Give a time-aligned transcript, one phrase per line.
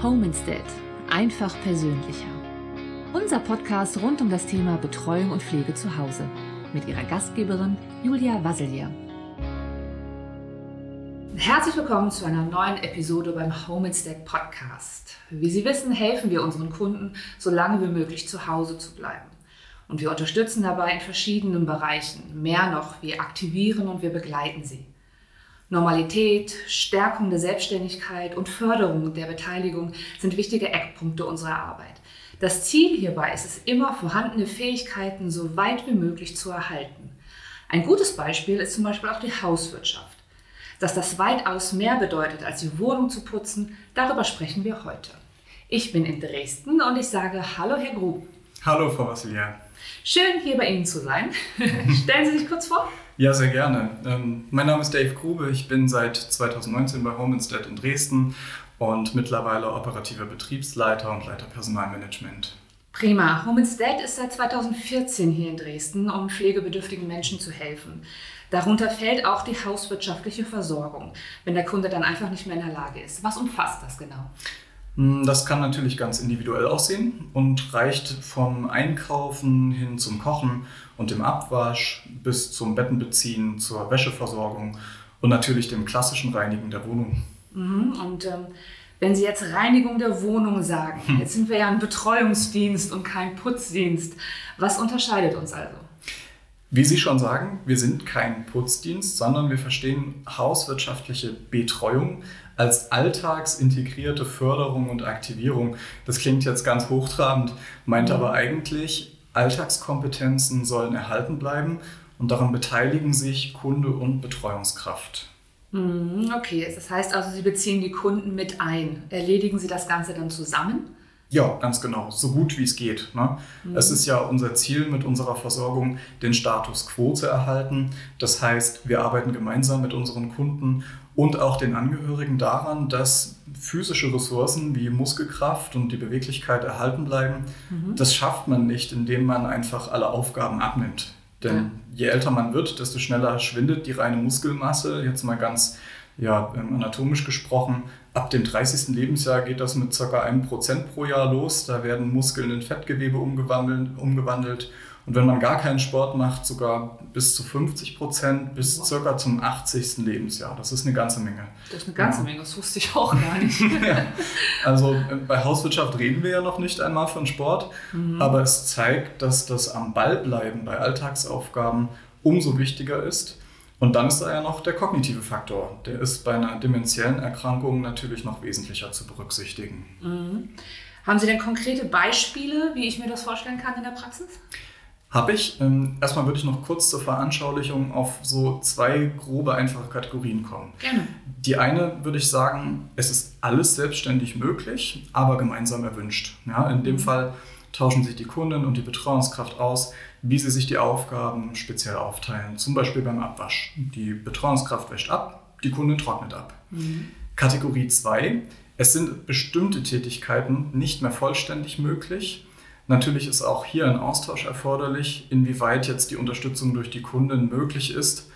[0.00, 0.62] Home Instead.
[1.10, 2.28] Einfach persönlicher.
[3.12, 6.22] Unser Podcast rund um das Thema Betreuung und Pflege zu Hause
[6.72, 8.92] mit ihrer Gastgeberin Julia Wasselier.
[11.34, 15.16] Herzlich willkommen zu einer neuen Episode beim Home Instead Podcast.
[15.30, 19.26] Wie Sie wissen, helfen wir unseren Kunden, so lange wie möglich zu Hause zu bleiben.
[19.88, 22.40] Und wir unterstützen dabei in verschiedenen Bereichen.
[22.40, 24.86] Mehr noch, wir aktivieren und wir begleiten sie.
[25.70, 31.94] Normalität, Stärkung der Selbstständigkeit und Förderung der Beteiligung sind wichtige Eckpunkte unserer Arbeit.
[32.40, 37.10] Das Ziel hierbei ist es immer, vorhandene Fähigkeiten so weit wie möglich zu erhalten.
[37.68, 40.16] Ein gutes Beispiel ist zum Beispiel auch die Hauswirtschaft.
[40.80, 45.10] Dass das weitaus mehr bedeutet, als die Wohnung zu putzen, darüber sprechen wir heute.
[45.68, 48.26] Ich bin in Dresden und ich sage Hallo, Herr Grub.
[48.64, 49.60] Hallo, Frau Vassilia.
[50.02, 51.30] Schön, hier bei Ihnen zu sein.
[52.02, 52.90] Stellen Sie sich kurz vor.
[53.18, 53.90] Ja, sehr gerne.
[54.06, 55.50] Ähm, mein Name ist Dave Grube.
[55.50, 58.36] Ich bin seit 2019 bei Home Instead in Dresden
[58.78, 62.54] und mittlerweile operativer Betriebsleiter und Leiter Personalmanagement.
[62.92, 63.44] Prima.
[63.44, 68.02] Home Instead ist seit 2014 hier in Dresden, um pflegebedürftigen Menschen zu helfen.
[68.50, 71.12] Darunter fällt auch die hauswirtschaftliche Versorgung,
[71.44, 73.24] wenn der Kunde dann einfach nicht mehr in der Lage ist.
[73.24, 74.30] Was umfasst das genau?
[74.98, 81.12] Hm, das kann natürlich ganz individuell aussehen und reicht vom Einkaufen hin zum Kochen und
[81.12, 84.76] dem Abwasch bis zum Bettenbeziehen, zur Wäscheversorgung
[85.20, 87.22] und natürlich dem klassischen Reinigen der Wohnung.
[87.54, 88.46] Mhm, und ähm,
[88.98, 91.20] wenn Sie jetzt Reinigung der Wohnung sagen, hm.
[91.20, 94.14] jetzt sind wir ja ein Betreuungsdienst und kein Putzdienst,
[94.58, 95.76] was unterscheidet uns also?
[96.70, 102.22] Wie Sie schon sagen, wir sind kein Putzdienst, sondern wir verstehen hauswirtschaftliche Betreuung
[102.56, 105.76] als alltagsintegrierte Förderung und Aktivierung.
[106.04, 107.54] Das klingt jetzt ganz hochtrabend,
[107.86, 111.78] meint aber eigentlich, Alltagskompetenzen sollen erhalten bleiben
[112.18, 115.28] und daran beteiligen sich Kunde und Betreuungskraft.
[115.70, 119.04] Mhm, okay, das heißt also, Sie beziehen die Kunden mit ein.
[119.08, 120.96] Erledigen Sie das Ganze dann zusammen?
[121.30, 123.10] Ja, ganz genau, so gut wie es geht.
[123.14, 123.36] Ne?
[123.64, 123.76] Mhm.
[123.76, 127.90] Es ist ja unser Ziel mit unserer Versorgung, den Status quo zu erhalten.
[128.18, 130.84] Das heißt, wir arbeiten gemeinsam mit unseren Kunden
[131.14, 137.44] und auch den Angehörigen daran, dass physische Ressourcen wie Muskelkraft und die Beweglichkeit erhalten bleiben.
[137.68, 137.96] Mhm.
[137.96, 141.12] Das schafft man nicht, indem man einfach alle Aufgaben abnimmt.
[141.42, 141.70] Denn ja.
[141.94, 145.02] je älter man wird, desto schneller schwindet die reine Muskelmasse.
[145.04, 145.76] Jetzt mal ganz
[146.18, 148.94] ja, ähm, anatomisch gesprochen, ab dem 30.
[148.94, 150.04] Lebensjahr geht das mit ca.
[150.04, 151.64] 1% pro Jahr los.
[151.66, 154.70] Da werden Muskeln in Fettgewebe umgewandelt, umgewandelt.
[155.06, 159.16] Und wenn man gar keinen Sport macht, sogar bis zu 50 Prozent bis ca.
[159.16, 159.98] zum 80.
[159.98, 160.54] Lebensjahr.
[160.56, 161.46] Das ist eine ganze Menge.
[161.70, 162.24] Das ist eine ganze ja.
[162.24, 163.62] Menge, das wusste ich auch gar nicht.
[164.64, 168.20] also äh, bei Hauswirtschaft reden wir ja noch nicht einmal von Sport, mhm.
[168.20, 171.88] aber es zeigt, dass das am Ball bleiben bei Alltagsaufgaben
[172.22, 173.38] umso wichtiger ist.
[173.80, 175.80] Und dann ist da ja noch der kognitive Faktor.
[175.86, 179.86] Der ist bei einer dementiellen Erkrankung natürlich noch wesentlicher zu berücksichtigen.
[180.00, 180.48] Mhm.
[181.06, 184.26] Haben Sie denn konkrete Beispiele, wie ich mir das vorstellen kann in der Praxis?
[185.10, 185.58] Habe ich.
[185.60, 190.74] Ähm, erstmal würde ich noch kurz zur Veranschaulichung auf so zwei grobe, einfache Kategorien kommen.
[190.78, 191.06] Gerne.
[191.24, 196.36] Die eine würde ich sagen, es ist alles selbstständig möglich, aber gemeinsam erwünscht.
[196.44, 197.00] Ja, in dem mhm.
[197.00, 197.32] Fall
[197.72, 202.58] tauschen sich die Kunden und die Betreuungskraft aus, wie sie sich die Aufgaben speziell aufteilen.
[202.58, 203.72] Zum Beispiel beim Abwasch.
[203.76, 206.54] Die Betreuungskraft wäscht ab, die Kundin trocknet ab.
[206.70, 207.08] Mhm.
[207.36, 208.42] Kategorie 2.
[208.76, 212.46] Es sind bestimmte Tätigkeiten nicht mehr vollständig möglich.
[212.86, 217.94] Natürlich ist auch hier ein Austausch erforderlich, inwieweit jetzt die Unterstützung durch die Kunden möglich
[217.94, 218.30] ist.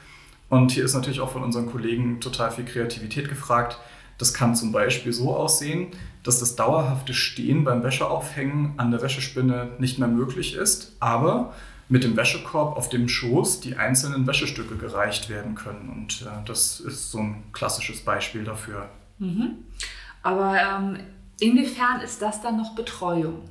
[0.50, 3.78] Und hier ist natürlich auch von unseren Kollegen total viel Kreativität gefragt.
[4.18, 5.88] Das kann zum Beispiel so aussehen,
[6.22, 11.52] dass das dauerhafte Stehen beim Wäscheaufhängen an der Wäschespinne nicht mehr möglich ist, aber
[11.88, 15.90] mit dem Wäschekorb auf dem Schoß die einzelnen Wäschestücke gereicht werden können.
[15.90, 18.88] Und äh, das ist so ein klassisches Beispiel dafür.
[19.18, 19.58] Mhm.
[20.22, 20.98] Aber ähm,
[21.40, 23.42] inwiefern ist das dann noch Betreuung?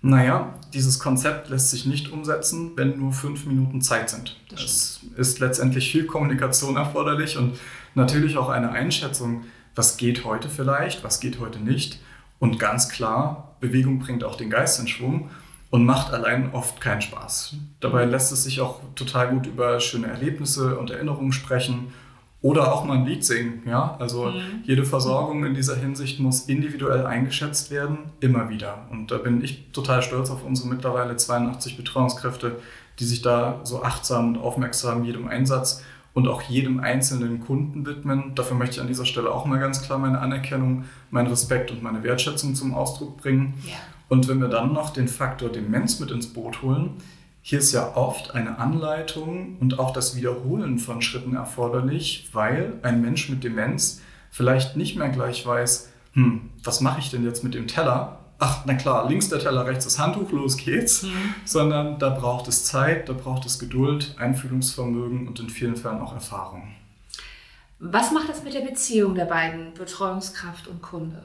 [0.00, 4.36] Naja, dieses Konzept lässt sich nicht umsetzen, wenn nur fünf Minuten Zeit sind.
[4.54, 7.58] Es ist letztendlich viel Kommunikation erforderlich und
[7.96, 9.44] natürlich auch eine Einschätzung,
[9.78, 12.00] was geht heute vielleicht, was geht heute nicht.
[12.38, 15.30] Und ganz klar, Bewegung bringt auch den Geist in Schwung
[15.70, 17.56] und macht allein oft keinen Spaß.
[17.80, 21.92] Dabei lässt es sich auch total gut über schöne Erlebnisse und Erinnerungen sprechen
[22.40, 23.62] oder auch mal ein Lied singen.
[23.66, 23.96] Ja?
[23.98, 24.62] Also mhm.
[24.64, 28.86] jede Versorgung in dieser Hinsicht muss individuell eingeschätzt werden, immer wieder.
[28.90, 32.56] Und da bin ich total stolz auf unsere mittlerweile 82 Betreuungskräfte,
[32.98, 35.82] die sich da so achtsam und aufmerksam jedem Einsatz
[36.14, 38.34] und auch jedem einzelnen Kunden widmen.
[38.34, 41.82] Dafür möchte ich an dieser Stelle auch mal ganz klar meine Anerkennung, meinen Respekt und
[41.82, 43.54] meine Wertschätzung zum Ausdruck bringen.
[43.64, 43.74] Ja.
[44.08, 46.90] Und wenn wir dann noch den Faktor Demenz mit ins Boot holen,
[47.42, 53.00] hier ist ja oft eine Anleitung und auch das Wiederholen von Schritten erforderlich, weil ein
[53.00, 57.54] Mensch mit Demenz vielleicht nicht mehr gleich weiß, hm, was mache ich denn jetzt mit
[57.54, 58.17] dem Teller?
[58.40, 61.02] Ach, na klar, links der Teller, rechts das Handtuch, los geht's.
[61.02, 61.34] Mhm.
[61.44, 66.14] Sondern da braucht es Zeit, da braucht es Geduld, Einfühlungsvermögen und in vielen Fällen auch
[66.14, 66.74] Erfahrung.
[67.80, 71.22] Was macht das mit der Beziehung der beiden, Betreuungskraft und Kunde?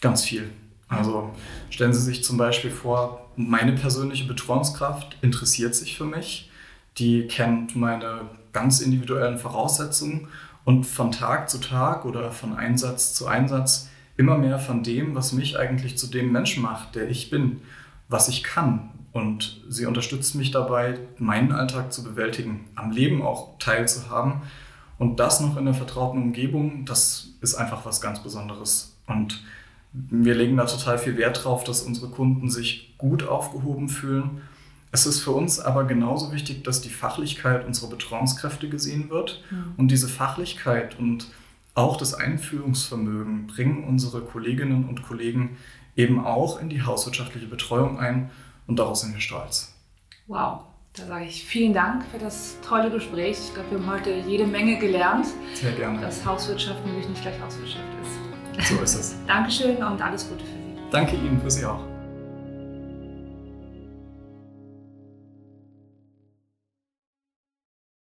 [0.00, 0.50] Ganz viel.
[0.88, 1.30] Also
[1.70, 6.50] stellen Sie sich zum Beispiel vor, meine persönliche Betreuungskraft interessiert sich für mich,
[6.98, 8.22] die kennt meine
[8.52, 10.28] ganz individuellen Voraussetzungen
[10.64, 13.88] und von Tag zu Tag oder von Einsatz zu Einsatz
[14.22, 17.60] immer mehr von dem, was mich eigentlich zu dem Menschen macht, der ich bin,
[18.08, 18.90] was ich kann.
[19.10, 24.42] Und sie unterstützt mich dabei, meinen Alltag zu bewältigen, am Leben auch teilzuhaben.
[24.98, 28.96] Und das noch in der vertrauten Umgebung, das ist einfach was ganz Besonderes.
[29.06, 29.42] Und
[29.92, 34.40] wir legen da total viel Wert drauf, dass unsere Kunden sich gut aufgehoben fühlen.
[34.92, 39.42] Es ist für uns aber genauso wichtig, dass die Fachlichkeit unserer Betreuungskräfte gesehen wird.
[39.50, 39.72] Mhm.
[39.76, 41.26] Und diese Fachlichkeit und
[41.74, 45.56] auch das Einführungsvermögen bringen unsere Kolleginnen und Kollegen
[45.96, 48.30] eben auch in die hauswirtschaftliche Betreuung ein.
[48.66, 49.74] Und daraus sind wir stolz.
[50.26, 50.60] Wow,
[50.96, 53.38] da sage ich vielen Dank für das tolle Gespräch.
[53.38, 55.26] Ich glaube, wir haben heute jede Menge gelernt.
[55.54, 56.00] Sehr gerne.
[56.00, 58.68] Dass Hauswirtschaft nämlich nicht gleich Hauswirtschaft ist.
[58.68, 59.16] So ist es.
[59.26, 60.90] Dankeschön und alles Gute für Sie.
[60.90, 61.91] Danke Ihnen für Sie auch.